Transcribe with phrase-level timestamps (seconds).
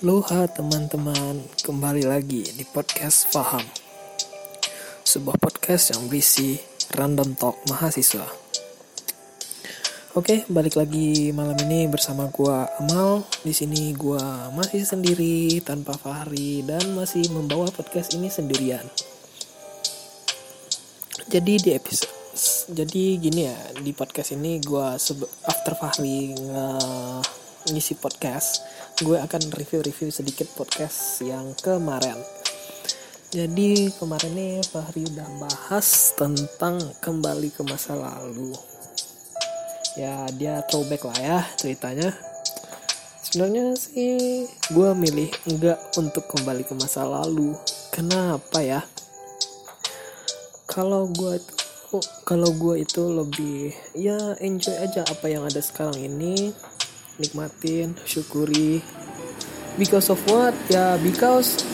[0.00, 3.60] Luha teman-teman, kembali lagi di podcast Faham.
[5.04, 6.56] Sebuah podcast yang berisi
[6.96, 8.24] random talk mahasiswa.
[10.16, 13.20] Oke, balik lagi malam ini bersama gua Amal.
[13.44, 18.88] Di sini gua masih sendiri tanpa Fahri dan masih membawa podcast ini sendirian.
[21.28, 22.25] Jadi di episode
[22.66, 24.58] jadi gini ya, di podcast ini
[24.98, 27.22] sebe- after Fahri nge-
[27.70, 28.66] ngisi podcast,
[28.98, 32.18] gue akan review-review sedikit podcast yang kemarin.
[33.30, 38.50] Jadi kemarin nih Fahri udah bahas tentang kembali ke masa lalu.
[39.94, 42.10] Ya dia throwback lah ya ceritanya.
[43.22, 44.42] Sebenarnya sih
[44.74, 47.54] gue milih enggak untuk kembali ke masa lalu.
[47.94, 48.82] Kenapa ya?
[50.66, 51.55] Kalau gue itu
[52.24, 56.54] kalau gue itu lebih ya enjoy aja apa yang ada sekarang ini.
[57.16, 58.84] Nikmatin syukuri.
[59.80, 60.52] Because of what?
[60.68, 61.64] Ya because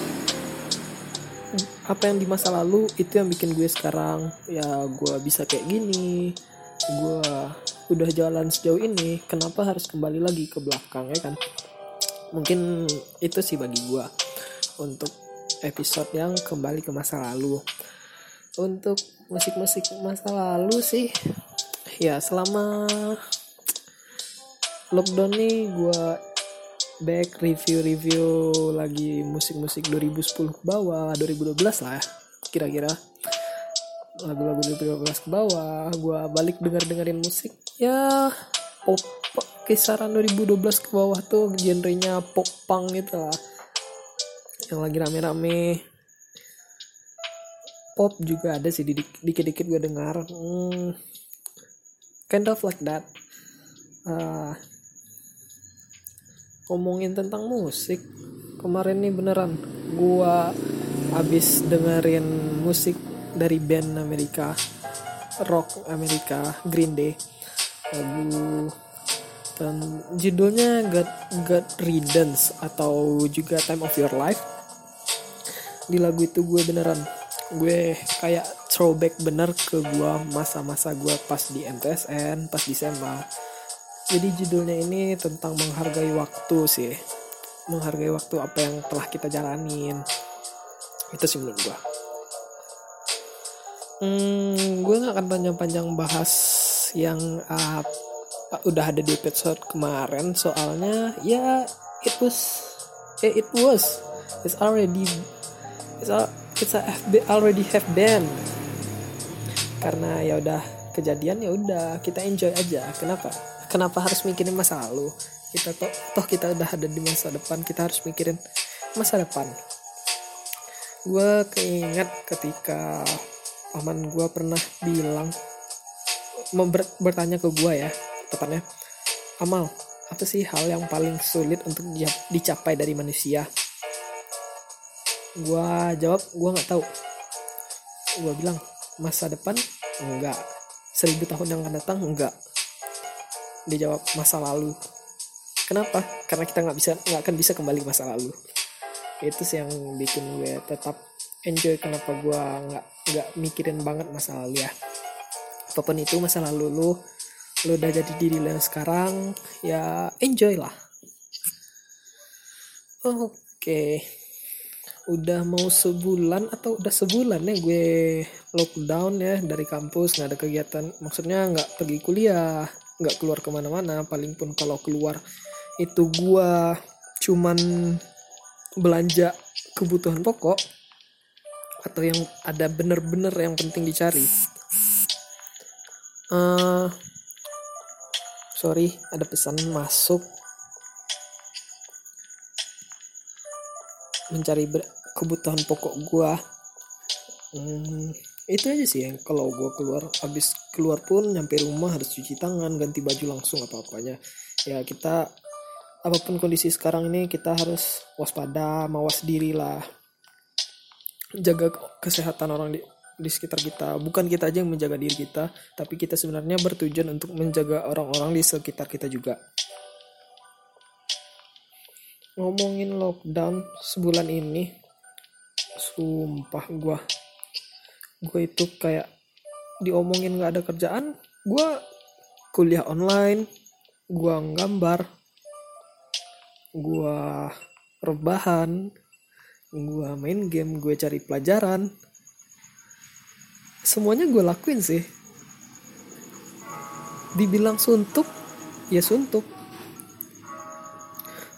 [1.86, 4.30] apa yang di masa lalu itu yang bikin gue sekarang.
[4.46, 6.32] Ya gue bisa kayak gini.
[7.02, 7.22] Gue
[7.90, 9.22] udah jalan sejauh ini.
[9.26, 11.34] Kenapa harus kembali lagi ke belakang ya kan?
[12.32, 12.88] Mungkin
[13.20, 14.04] itu sih bagi gue
[14.80, 15.12] untuk
[15.62, 17.62] episode yang kembali ke masa lalu
[18.60, 19.00] untuk
[19.32, 21.08] musik-musik masa lalu sih
[21.96, 22.84] ya selama
[24.92, 26.00] lockdown nih gue
[27.02, 32.02] back review-review lagi musik-musik 2010 ke bawah 2012 lah
[32.52, 32.92] kira-kira.
[34.22, 38.28] Lagu-lagu 2012 ke bawah gue balik denger dengerin musik ya
[38.84, 39.00] pop
[39.64, 43.38] kisaran 2012 ke bawah tuh genrenya pop punk gitu lah.
[44.68, 45.58] Yang lagi rame-rame
[47.92, 50.24] pop juga ada sih di- dikit-dikit gue dengar.
[50.28, 50.96] Hmm,
[52.32, 53.04] kind of like that.
[54.02, 54.56] Ah,
[56.72, 58.00] ngomongin tentang musik
[58.56, 59.52] kemarin nih beneran
[59.92, 60.54] gua
[61.12, 62.24] abis dengerin
[62.64, 62.96] musik
[63.36, 64.56] dari band Amerika
[65.44, 67.12] rock Amerika Green Day.
[67.92, 68.72] Lagu
[69.60, 71.10] dan judulnya God
[71.44, 74.40] God Riddance atau juga Time of Your Life.
[75.92, 76.96] Di lagu itu gue beneran
[77.56, 83.16] gue kayak throwback bener ke gue masa-masa gue pas di MTSN pas di SMA
[84.12, 86.92] jadi judulnya ini tentang menghargai waktu sih.
[87.72, 90.04] Menghargai waktu apa yang telah kita jalanin.
[91.16, 91.78] Itu sih menurut gue
[94.02, 96.32] hmm, gue gak akan panjang-panjang bahas
[96.98, 97.82] yang uh,
[98.66, 100.34] udah ada di episode kemarin.
[100.34, 101.64] Soalnya ya
[102.02, 102.66] it was
[103.22, 104.02] eh, it was.
[104.42, 105.06] It's already
[106.02, 106.32] it's, al-
[106.70, 108.22] a FB already have been
[109.82, 110.62] karena ya udah
[110.94, 112.86] kejadian ya udah kita enjoy aja.
[112.94, 113.34] Kenapa?
[113.66, 115.10] Kenapa harus mikirin masa lalu?
[115.50, 118.38] Kita toh, toh kita udah ada di masa depan kita harus mikirin
[118.94, 119.50] masa depan.
[121.02, 123.02] Gue keinget ketika
[123.74, 125.34] paman gue pernah bilang
[126.54, 127.90] member- bertanya ke gue ya
[128.28, 128.60] tepatnya
[129.40, 129.66] Amal
[130.12, 131.88] apa sih hal yang paling sulit untuk
[132.28, 133.48] dicapai dari manusia
[135.32, 136.84] gue jawab gue nggak tahu.
[138.20, 138.58] Gue bilang
[139.00, 139.56] masa depan?
[140.04, 140.36] Enggak.
[140.92, 141.98] Seribu tahun yang akan datang?
[142.04, 142.36] Enggak.
[143.64, 144.76] Dia jawab masa lalu.
[145.64, 146.04] Kenapa?
[146.28, 148.28] Karena kita nggak bisa nggak akan bisa kembali ke masa lalu.
[149.24, 151.00] Itu sih yang bikin gue tetap
[151.48, 154.70] enjoy kenapa gue nggak nggak mikirin banget masa lalu ya.
[155.72, 156.90] Apa pun itu masa lalu lu
[157.62, 159.32] lu udah jadi diri lu sekarang
[159.64, 160.74] ya enjoy lah.
[163.02, 164.21] Oke
[165.10, 167.86] udah mau sebulan atau udah sebulan ya gue
[168.54, 170.84] lockdown ya dari kampus nggak ada kegiatan.
[171.02, 172.68] Maksudnya nggak pergi kuliah
[173.02, 174.06] nggak keluar ke mana-mana.
[174.06, 175.18] Paling pun kalau keluar
[175.80, 176.76] itu gua
[177.22, 177.58] cuman
[178.76, 179.32] belanja
[179.74, 180.58] kebutuhan pokok
[181.82, 184.22] atau yang ada bener-bener yang penting dicari.
[186.30, 186.86] Eh
[188.54, 190.22] sorry ada pesan masuk
[194.30, 194.70] mencari
[195.18, 196.38] kebutuhan pokok gua.
[197.52, 198.14] Hmm,
[198.50, 202.74] itu aja sih yang kalau gue keluar habis keluar pun nyampe rumah harus cuci tangan
[202.74, 204.18] ganti baju langsung apa apanya.
[204.66, 205.30] Ya kita
[206.02, 209.78] apa pun kondisi sekarang ini kita harus waspada mawas diri lah.
[211.32, 211.70] Jaga
[212.02, 212.80] kesehatan orang di,
[213.14, 213.88] di sekitar kita.
[214.02, 215.46] Bukan kita aja yang menjaga diri kita
[215.78, 219.38] tapi kita sebenarnya bertujuan untuk menjaga orang-orang di sekitar kita juga
[222.32, 224.72] ngomongin lockdown sebulan ini
[225.76, 226.98] sumpah gua.
[228.22, 229.10] Gue itu kayak
[229.82, 231.68] diomongin nggak ada kerjaan gue
[232.54, 233.50] kuliah online
[234.06, 235.02] gue nggambar
[236.70, 237.18] gue
[237.98, 238.94] rebahan
[239.74, 241.88] gue main game gue cari pelajaran.
[243.82, 245.02] Semuanya gue lakuin sih.
[247.34, 248.28] Dibilang suntuk
[248.92, 249.61] ya suntuk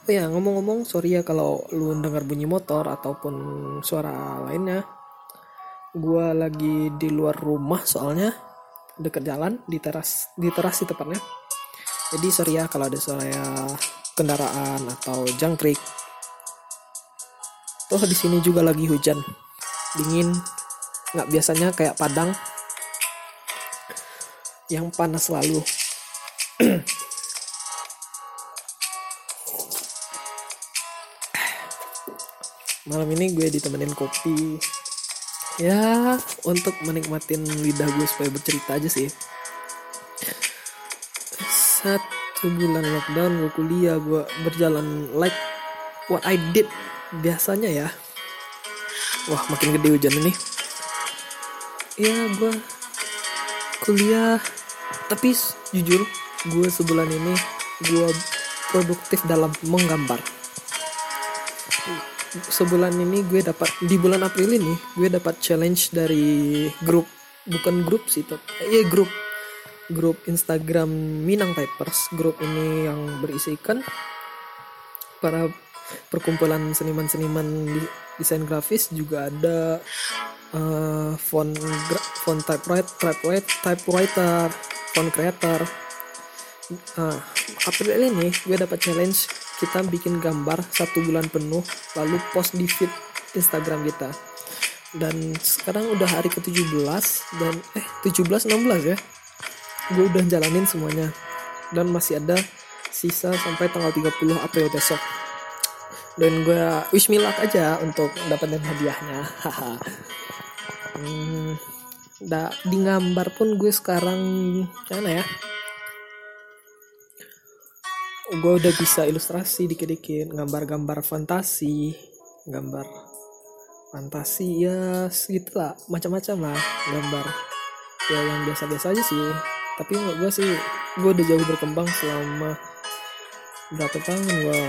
[0.05, 3.35] oh ya ngomong-ngomong sorry ya kalau lu dengar bunyi motor ataupun
[3.81, 4.85] suara lainnya
[5.97, 8.29] gue lagi di luar rumah soalnya
[9.01, 11.19] deket jalan di teras di teras sih tepatnya
[12.13, 13.27] jadi sorry ya kalau ada suara
[14.15, 15.79] kendaraan atau jangkrik.
[17.91, 19.19] Toh di sini juga lagi hujan,
[19.99, 20.31] dingin,
[21.13, 22.31] nggak biasanya kayak Padang
[24.71, 25.61] yang panas selalu.
[32.85, 34.61] Malam ini gue ditemenin kopi.
[35.57, 39.09] Ya, untuk menikmatin lidah gue supaya bercerita aja sih.
[41.49, 45.33] Satu bulan lockdown gue kuliah gue berjalan like
[46.13, 46.69] what I did
[47.25, 47.89] biasanya ya
[49.33, 50.33] wah makin gede hujan ini
[51.97, 52.53] ya gue
[53.87, 54.37] kuliah
[55.09, 55.33] tapi
[55.73, 56.03] jujur
[56.53, 57.35] gue sebulan ini
[57.89, 58.09] gue
[58.69, 60.21] produktif dalam menggambar
[62.35, 67.07] sebulan ini gue dapat di bulan April ini gue dapat challenge dari grup
[67.47, 68.43] bukan grup sih tapi
[68.73, 69.07] ya grup
[69.93, 70.89] grup Instagram
[71.25, 72.09] Minang Papers.
[72.17, 73.85] Grup ini yang berisikan
[75.21, 75.49] para
[76.09, 77.69] perkumpulan seniman-seniman
[78.17, 79.83] desain grafis juga ada
[80.57, 81.53] uh, font
[82.25, 84.49] font typewriter, typewriter, typewriter,
[84.97, 85.61] font creator.
[86.97, 87.19] Uh,
[87.69, 89.29] April ini gue dapat challenge
[89.63, 91.63] kita bikin gambar satu bulan penuh
[91.95, 92.91] lalu post di feed
[93.39, 94.11] Instagram kita.
[94.95, 97.05] Dan sekarang udah hari ke-17
[97.43, 98.97] dan eh 17 16 ya.
[99.95, 101.11] Gue udah jalanin semuanya.
[101.75, 102.39] Dan masih ada
[102.95, 105.03] sisa sampai tanggal 30 April besok.
[106.15, 106.63] Dan gue
[106.95, 109.21] wish me luck aja untuk dapetin hadiahnya.
[109.43, 109.73] Haha.
[110.95, 111.59] Hmm,
[112.23, 114.23] da, di gambar pun gue sekarang
[114.87, 115.25] mana ya
[118.35, 120.35] gue udah bisa ilustrasi dikit-dikit.
[120.35, 121.95] Gambar-gambar fantasi
[122.45, 122.85] gambar
[123.95, 125.79] fantasi ya segitulah.
[125.87, 126.61] Macam-macam lah
[126.91, 127.27] gambar.
[128.11, 129.27] Ya yang biasa-biasa aja sih.
[129.79, 130.51] Tapi menurut gue sih
[130.99, 132.59] gue udah jauh berkembang selama
[133.75, 134.23] berapa tahun?
[134.29, 134.61] Gue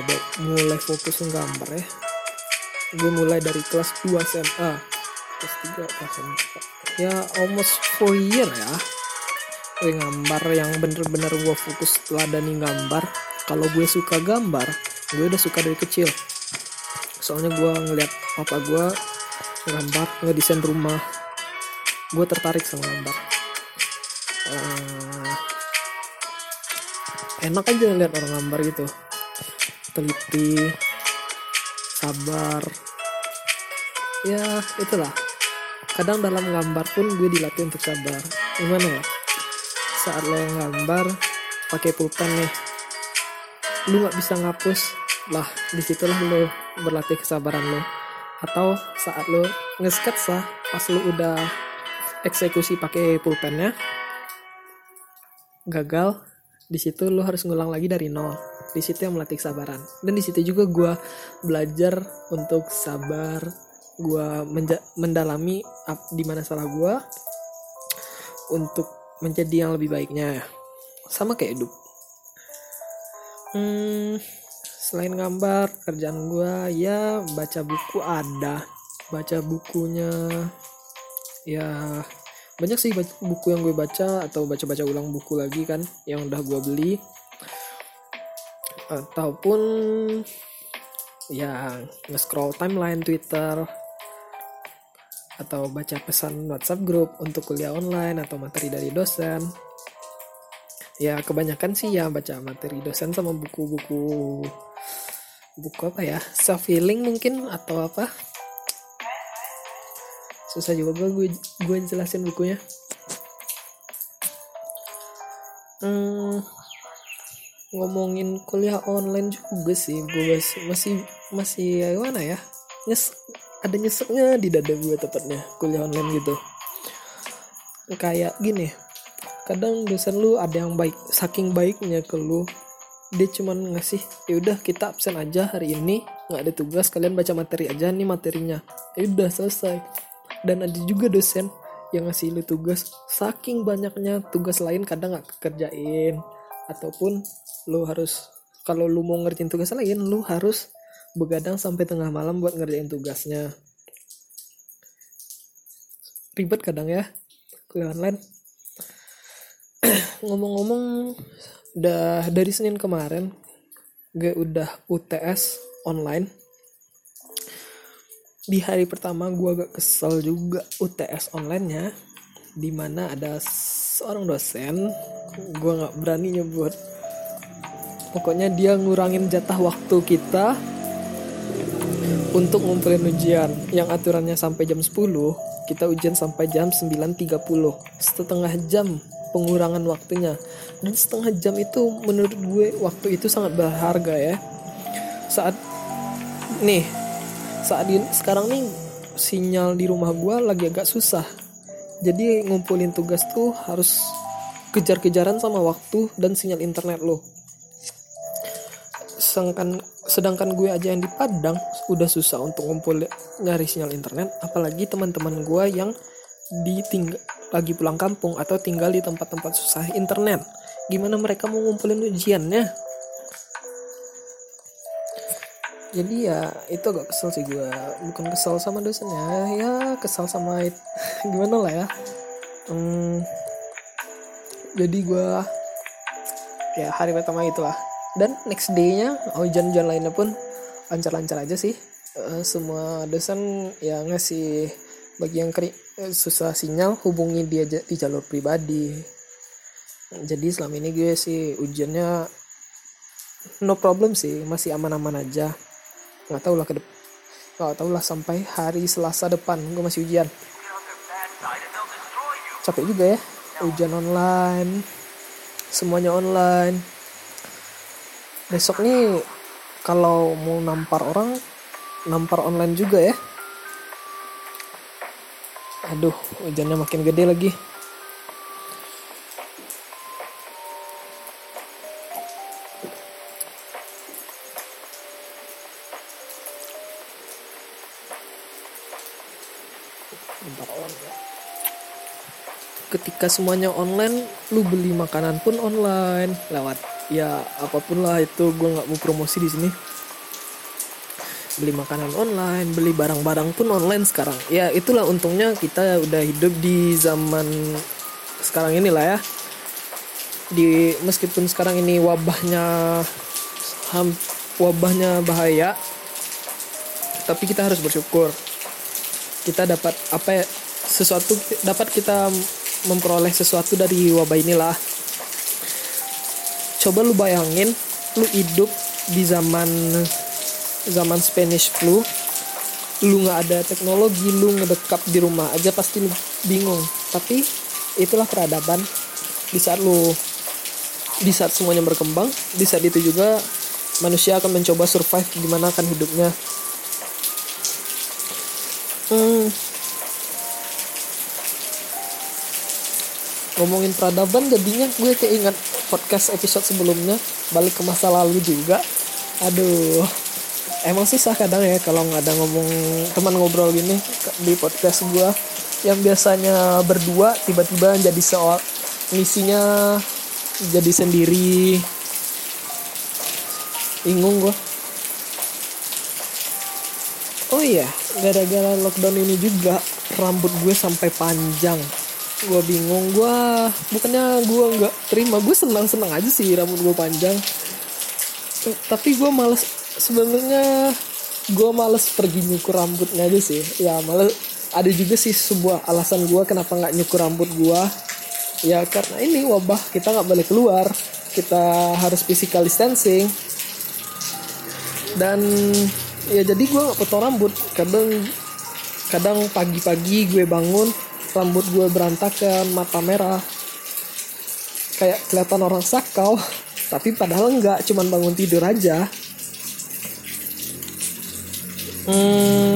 [0.45, 1.85] mulai fokus gambar ya.
[2.95, 4.71] Gue mulai dari kelas 2 SMA
[5.35, 6.15] kelas 3 kelas
[6.95, 7.13] 4 ya
[7.43, 8.71] almost 4 year ya.
[9.83, 14.65] Gue gambar yang bener-bener gue fokus teladani gambar kalau gue suka gambar
[15.13, 16.09] gue udah suka dari kecil.
[17.21, 18.85] Soalnya gue ngeliat papa gue
[19.69, 20.97] gambar ngedesain rumah.
[22.09, 23.15] Gue tertarik sama gambar.
[24.45, 25.33] Uh,
[27.45, 28.85] enak aja lihat orang gambar gitu.
[29.93, 30.57] Teliti
[32.01, 32.61] sabar.
[34.25, 34.41] Ya
[34.81, 35.13] itulah.
[35.93, 38.19] Kadang dalam gambar pun gue dilatih untuk sabar.
[38.57, 39.03] Gimana ya?
[40.01, 41.05] Saat lo gambar
[41.69, 42.64] pakai pulpen nih
[43.89, 44.81] lu nggak bisa ngapus.
[45.33, 46.49] Lah di situlah lo
[46.85, 47.81] berlatih kesabaran lo
[48.45, 49.45] atau saat lo
[49.81, 51.39] ngesketsa pas lo udah
[52.27, 53.73] eksekusi pakai pulpennya
[55.65, 56.21] gagal
[56.65, 58.33] di situ lo harus ngulang lagi dari nol.
[58.73, 59.79] Di situ yang melatih kesabaran.
[60.03, 60.91] Dan di situ juga gue
[61.45, 62.01] belajar
[62.33, 63.39] untuk sabar.
[63.95, 64.43] Gue
[64.99, 65.63] mendalami
[66.11, 66.93] di mana salah gue
[68.51, 70.43] untuk menjadi yang lebih baiknya.
[71.07, 71.84] Sama kayak hidup
[73.55, 74.19] hmm,
[74.59, 78.61] selain gambar kerjaan gue ya baca buku ada.
[79.07, 80.11] Baca bukunya
[81.47, 82.01] ya
[82.59, 86.59] banyak sih buku yang gue baca atau baca-baca ulang buku lagi kan yang udah gue
[86.67, 86.93] beli.
[88.91, 89.59] Ataupun
[91.31, 91.79] ya
[92.11, 93.63] nge-scroll timeline Twitter.
[95.35, 99.43] Atau baca pesan WhatsApp grup untuk kuliah online atau materi dari dosen
[100.95, 104.43] ya kebanyakan sih ya baca materi dosen sama buku-buku
[105.59, 106.19] buku apa ya?
[106.35, 108.07] Self healing mungkin atau apa?
[110.51, 112.55] Susah juga gue gue jelasin bukunya.
[115.83, 116.39] Hmm,
[117.75, 120.39] ngomongin kuliah online juga sih gue
[120.71, 121.03] masih
[121.35, 122.39] masih ya gimana ya?
[122.87, 123.11] Nyes
[123.59, 126.35] ada nyeseknya di dada gue tepatnya kuliah online gitu.
[127.99, 128.84] Kayak gini
[129.45, 132.43] kadang dosen lu ada yang baik saking baiknya ke lu.
[133.13, 136.01] Dia cuman ngasih ya udah kita absen aja hari ini.
[136.27, 138.57] Nggak ada tugas kalian baca materi aja nih materinya.
[138.97, 139.77] Ya udah selesai.
[140.41, 141.53] Dan ada juga dosen
[141.93, 146.17] yang ngasih lu tugas saking banyaknya tugas lain kadang nggak kerjain.
[146.65, 147.21] Ataupun
[147.69, 148.33] lu harus
[148.65, 150.73] kalau lu mau ngerjain tugas lain lu harus
[151.13, 153.53] begadang sampai tengah malam buat ngerjain tugasnya.
[156.35, 157.05] Ribet kadang ya
[157.69, 158.34] kuliah online
[160.23, 161.15] ngomong-ngomong
[161.75, 163.35] udah dari Senin kemarin
[164.15, 166.31] gue udah UTS online.
[168.45, 171.91] Di hari pertama gue agak kesel juga UTS online-nya
[172.55, 174.87] di mana ada seorang dosen
[175.35, 176.71] gue nggak berani nyebut.
[178.15, 180.55] Pokoknya dia ngurangin jatah waktu kita
[182.31, 183.51] untuk ngumpulin ujian.
[183.75, 184.95] Yang aturannya sampai jam 10
[185.65, 187.41] kita ujian sampai jam 9.30
[187.97, 189.01] setengah jam
[189.35, 190.39] pengurangan waktunya.
[190.79, 194.35] Dan setengah jam itu menurut gue waktu itu sangat berharga ya.
[195.27, 195.59] Saat
[196.63, 196.87] nih
[197.67, 198.63] saat ini sekarang nih
[199.19, 201.27] sinyal di rumah gue lagi agak susah.
[201.99, 203.99] Jadi ngumpulin tugas tuh harus
[204.71, 207.19] kejar-kejaran sama waktu dan sinyal internet lo.
[209.19, 211.59] Sedangkan sedangkan gue aja yang di Padang
[211.91, 213.03] udah susah untuk ngumpul
[213.43, 214.31] nyari sinyal internet.
[214.39, 215.91] Apalagi teman-teman gue yang
[216.63, 217.17] ditinggal
[217.55, 220.43] lagi pulang kampung atau tinggal di tempat-tempat susah internet.
[220.91, 222.67] Gimana mereka mau ngumpulin ujiannya?
[225.95, 227.71] Jadi ya itu agak kesel sih gue
[228.11, 229.71] bukan kesel sama dosennya ya
[230.03, 230.75] kesel sama it.
[231.31, 231.85] gimana lah ya.
[232.67, 233.23] Hmm,
[234.75, 235.27] jadi gue
[236.75, 237.75] ya hari pertama itulah.
[238.19, 240.35] Dan next day-nya hujan-hujan lainnya pun
[240.91, 241.75] lancar-lancar aja sih.
[242.15, 244.71] Uh, semua dosen ya ngasih
[245.15, 248.95] bagi yang keri eh, susah sinyal hubungi dia di jalur pribadi.
[250.15, 252.07] Jadi selama ini gue sih ujiannya
[253.65, 255.51] no problem sih masih aman-aman aja.
[256.27, 256.93] Nggak tahu lah ke depan
[257.55, 260.27] nggak tahu lah sampai hari Selasa depan gue masih ujian.
[262.67, 263.19] Capek juga ya
[263.63, 264.83] ujian online
[265.71, 266.75] semuanya online.
[268.51, 269.23] Besok nih
[269.87, 271.35] kalau mau nampar orang
[272.05, 273.15] nampar online juga ya
[275.95, 276.11] aduh
[276.43, 277.51] hujannya makin gede lagi.
[292.91, 296.35] Ketika semuanya online lu beli makanan pun online.
[296.51, 296.75] Lewat
[297.07, 299.69] ya apa pun lah itu gue nggak mau promosi di sini
[301.55, 304.35] beli makanan online beli barang-barang pun online sekarang.
[304.51, 307.47] Ya itulah untungnya kita udah hidup di zaman
[308.43, 309.17] sekarang inilah ya.
[310.51, 313.01] Di meskipun sekarang ini wabahnya
[313.95, 314.11] ham,
[314.59, 315.73] wabahnya bahaya
[317.25, 318.29] tapi kita harus bersyukur.
[319.45, 320.45] Kita dapat apa ya
[320.85, 321.33] sesuatu
[321.65, 322.29] dapat kita
[322.85, 324.75] memperoleh sesuatu dari wabah inilah.
[326.85, 327.73] Coba lu bayangin
[328.19, 328.69] lu hidup
[329.09, 329.67] di zaman
[330.89, 332.05] zaman Spanish flu
[333.03, 336.07] lu nggak ada teknologi lu ngedekap di rumah aja pasti lu
[336.47, 336.79] bingung.
[337.11, 337.43] Tapi
[337.99, 338.79] itulah peradaban.
[339.51, 340.15] Di saat lu
[341.23, 342.27] di saat semuanya berkembang
[342.59, 343.39] di saat itu juga
[344.03, 346.29] manusia akan mencoba survive gimana akan hidupnya.
[349.05, 349.45] Hmm,
[353.61, 355.55] ngomongin peradaban jadinya gue keinget
[355.91, 357.15] podcast episode sebelumnya.
[357.53, 358.81] Balik ke masa lalu juga.
[359.45, 360.24] Aduh
[360.85, 362.69] emang susah kadang ya kalau nggak ada ngomong
[363.17, 363.97] teman ngobrol gini
[364.45, 365.29] di podcast gue
[365.81, 368.61] yang biasanya berdua tiba-tiba jadi soal
[369.13, 369.97] misinya
[370.69, 371.81] jadi sendiri.
[374.05, 374.53] Bingung gue
[377.53, 377.89] oh iya
[378.21, 379.81] gara-gara lockdown ini juga
[380.21, 381.81] rambut gue sampai panjang.
[382.45, 383.35] Gue bingung gue
[383.89, 387.33] bukannya gue nggak terima gue senang senang aja sih rambut gue panjang.
[388.89, 390.91] Tapi gue males sebenarnya
[391.51, 393.63] gue males pergi nyukur rambutnya aja sih.
[393.81, 394.33] Ya males.
[394.75, 397.81] Ada juga sih sebuah alasan gue kenapa nggak nyukur rambut gue
[398.67, 400.87] ya karena ini wabah kita nggak boleh keluar.
[401.31, 403.27] Kita harus physical distancing.
[405.15, 405.39] Dan
[406.31, 407.53] ya jadi gue nggak potong rambut.
[407.71, 408.07] Kadang
[409.11, 410.91] kadang pagi-pagi gue bangun
[411.35, 413.39] rambut gue berantakan mata merah.
[414.95, 416.35] Kayak kelihatan orang sakau.
[416.85, 419.09] Tapi padahal enggak cuman bangun tidur aja
[422.05, 422.75] hmm,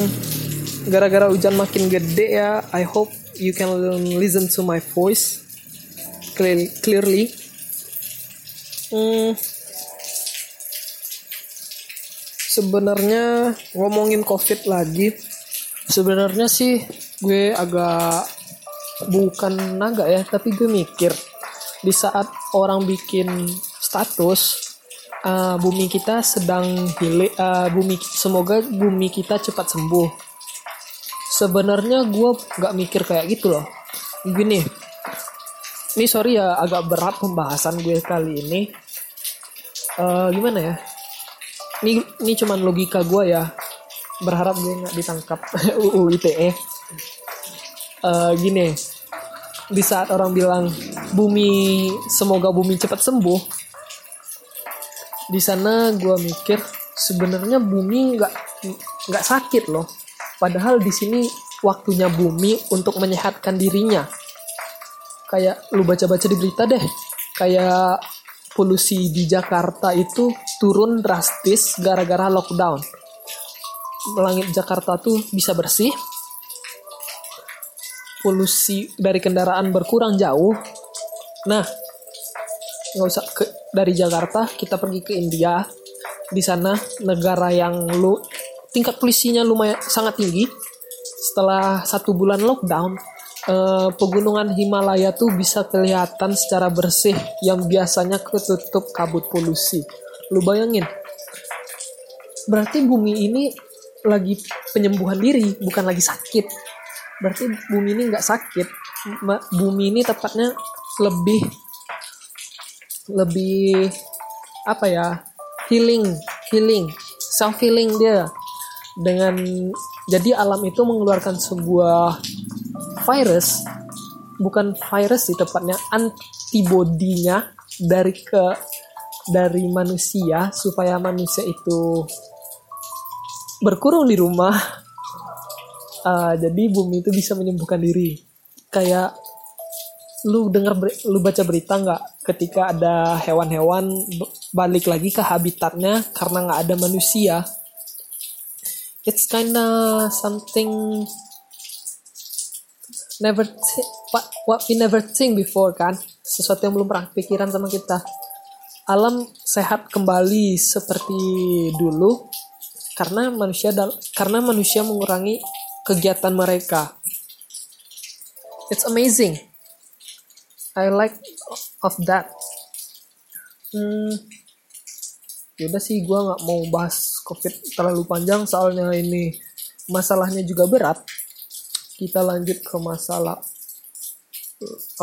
[0.90, 3.70] gara-gara hujan makin gede ya I hope you can
[4.18, 5.46] listen to my voice
[6.36, 7.30] clearly.
[8.90, 9.38] Hmm,
[12.50, 15.14] sebenarnya ngomongin covid lagi
[15.86, 16.82] sebenarnya sih
[17.22, 18.26] gue agak
[19.14, 21.14] bukan naga ya tapi gue mikir
[21.80, 23.48] di saat orang bikin
[23.80, 24.69] status
[25.26, 30.08] uh, bumi kita sedang hile uh, bumi semoga bumi kita cepat sembuh.
[31.40, 33.66] Sebenarnya gue nggak mikir kayak gitu loh.
[34.28, 34.60] Gini.
[35.98, 38.62] Ini sorry ya agak berat pembahasan gue kali ini.
[40.00, 40.76] Uh, gimana ya?
[41.84, 41.92] Ini
[42.24, 43.44] ini cuman logika gue ya.
[44.20, 45.40] Berharap gue nggak ditangkap
[45.84, 46.50] UU ITE
[48.04, 48.76] uh, gini.
[49.70, 50.66] Di saat orang bilang
[51.14, 53.59] bumi semoga bumi cepat sembuh
[55.30, 56.58] di sana gue mikir
[56.98, 58.34] sebenarnya bumi nggak
[59.14, 59.86] nggak sakit loh.
[60.42, 61.22] Padahal di sini
[61.62, 64.04] waktunya bumi untuk menyehatkan dirinya.
[65.30, 66.82] Kayak lu baca-baca di berita deh
[67.38, 68.02] kayak
[68.52, 72.82] polusi di Jakarta itu turun drastis gara-gara lockdown.
[74.18, 75.94] Langit Jakarta tuh bisa bersih
[78.20, 80.52] polusi dari kendaraan berkurang jauh.
[81.48, 81.64] Nah,
[82.98, 85.64] nggak usah ke dari Jakarta kita pergi ke India.
[86.30, 88.18] Di sana negara yang lu
[88.70, 90.46] tingkat polusinya lumayan sangat tinggi.
[91.20, 92.96] Setelah satu bulan lockdown,
[93.50, 99.82] eh, pegunungan Himalaya tuh bisa kelihatan secara bersih yang biasanya ketutup kabut polusi.
[100.30, 100.86] Lu bayangin,
[102.46, 103.44] berarti bumi ini
[104.06, 104.38] lagi
[104.72, 106.46] penyembuhan diri, bukan lagi sakit
[107.20, 108.68] berarti bumi ini nggak sakit
[109.60, 110.56] bumi ini tepatnya
[111.04, 111.44] lebih
[113.10, 113.90] lebih
[114.70, 115.08] apa ya
[115.68, 116.06] healing
[116.54, 116.90] healing
[117.34, 118.26] self healing dia.
[119.00, 119.40] Dengan
[120.12, 122.20] jadi alam itu mengeluarkan sebuah
[123.08, 123.64] virus
[124.40, 127.48] bukan virus sih tepatnya antibodinya
[127.80, 128.44] dari ke
[129.30, 132.04] dari manusia supaya manusia itu
[133.62, 134.56] berkurung di rumah.
[136.04, 138.20] Uh, jadi bumi itu bisa menyembuhkan diri.
[138.72, 139.16] Kayak
[140.28, 140.76] lu dengar
[141.08, 143.88] lu baca berita nggak ketika ada hewan-hewan
[144.52, 147.36] balik lagi ke habitatnya karena nggak ada manusia
[149.08, 151.04] it's kinda something
[153.24, 153.48] never
[154.12, 158.04] what, what we never think before kan sesuatu yang belum pernah pikiran sama kita
[158.90, 161.22] alam sehat kembali seperti
[161.78, 162.28] dulu
[163.00, 163.72] karena manusia
[164.18, 165.40] karena manusia mengurangi
[165.90, 167.00] kegiatan mereka.
[168.70, 169.49] It's amazing.
[170.80, 171.16] I like
[171.84, 172.32] of that.
[173.76, 174.16] Hmm,
[175.60, 179.36] yaudah sih gue nggak mau bahas covid terlalu panjang soalnya ini
[179.92, 181.04] masalahnya juga berat.
[182.00, 183.38] Kita lanjut ke masalah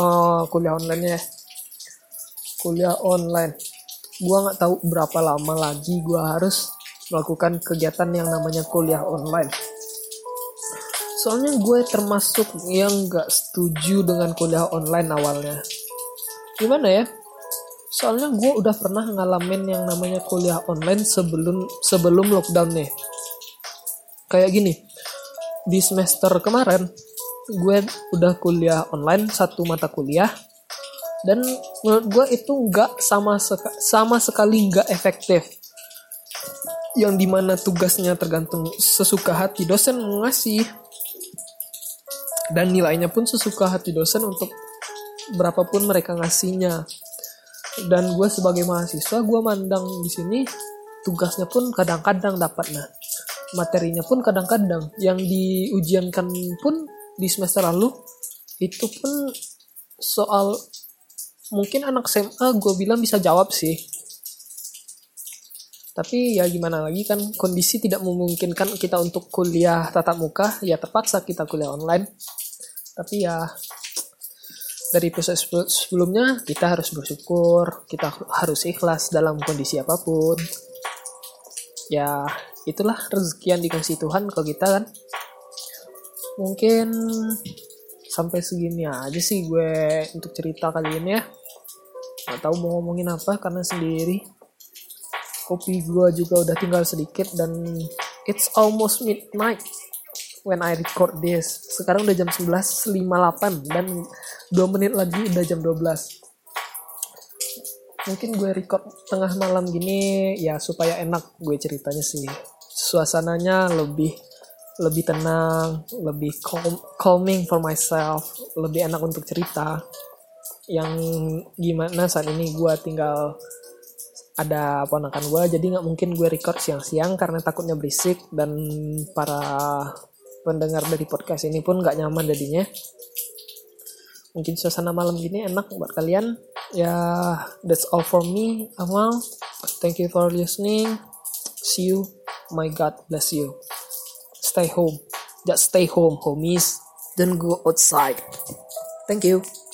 [0.00, 1.20] uh, kuliah online ya.
[2.64, 3.52] Kuliah online.
[4.16, 6.72] Gue nggak tahu berapa lama lagi gue harus
[7.12, 9.75] melakukan kegiatan yang namanya kuliah online
[11.26, 15.58] soalnya gue termasuk yang gak setuju dengan kuliah online awalnya.
[16.54, 17.04] Gimana ya?
[17.90, 22.86] Soalnya gue udah pernah ngalamin yang namanya kuliah online sebelum sebelum lockdown nih.
[24.30, 24.72] Kayak gini
[25.66, 26.86] di semester kemarin
[27.50, 27.78] gue
[28.14, 30.30] udah kuliah online satu mata kuliah.
[31.26, 31.42] Dan
[31.82, 35.42] menurut gue itu nggak sama seka sama sekali nggak efektif.
[36.94, 40.85] Yang di mana tugasnya tergantung sesuka hati dosen ngasih
[42.52, 44.50] dan nilainya pun sesuka hati dosen untuk
[45.34, 46.86] berapapun mereka ngasihnya.
[47.90, 50.40] Dan gue sebagai mahasiswa gue mandang di sini
[51.04, 52.86] tugasnya pun kadang-kadang dapat nah.
[53.58, 54.94] Materinya pun kadang-kadang.
[55.02, 56.26] Yang diujiankan
[56.62, 56.74] pun
[57.18, 57.92] di semester lalu
[58.62, 59.12] itu pun
[60.00, 60.56] soal
[61.52, 63.76] mungkin anak SMA gue bilang bisa jawab sih
[65.96, 71.24] tapi ya gimana lagi kan kondisi tidak memungkinkan kita untuk kuliah tatap muka ya terpaksa
[71.24, 72.04] kita kuliah online.
[72.92, 73.40] Tapi ya
[74.92, 75.40] dari episode
[75.72, 80.36] sebelumnya kita harus bersyukur kita harus ikhlas dalam kondisi apa pun.
[81.88, 82.28] Ya
[82.68, 84.84] itulah rezeki yang dikasih Tuhan ke kita kan.
[86.36, 86.92] Mungkin
[88.04, 91.24] sampai segini aja sih gue untuk cerita kali ini ya.
[92.28, 94.35] Nggak tahu mau ngomongin apa karena sendiri
[95.46, 97.54] kopi gue juga udah tinggal sedikit dan
[98.26, 99.62] it's almost midnight
[100.42, 101.70] when I record this.
[101.74, 103.86] Sekarang udah jam 11.58 dan
[104.54, 106.26] 2 menit lagi udah jam 12.
[108.06, 112.26] Mungkin gue record tengah malam gini ya supaya enak gue ceritanya sih.
[112.70, 114.14] Suasananya lebih
[114.76, 119.82] lebih tenang, lebih calm, calming for myself, lebih enak untuk cerita.
[120.70, 120.92] Yang
[121.58, 123.34] gimana saat ini gue tinggal
[124.36, 128.52] ada ponakan gue jadi nggak mungkin gue record siang-siang karena takutnya berisik dan
[129.16, 129.40] para
[130.44, 132.62] pendengar dari podcast ini pun nggak nyaman jadinya.
[134.36, 136.36] Mungkin suasana malam gini enak buat kalian.
[136.76, 136.92] Ya
[137.64, 139.16] that's all for me Amal.
[139.80, 141.00] Thank you for listening.
[141.64, 142.04] See you.
[142.52, 143.56] My God bless you.
[144.38, 145.00] Stay home.
[145.48, 146.76] Just stay home homies.
[147.16, 148.20] Don't go outside.
[149.08, 149.65] Thank you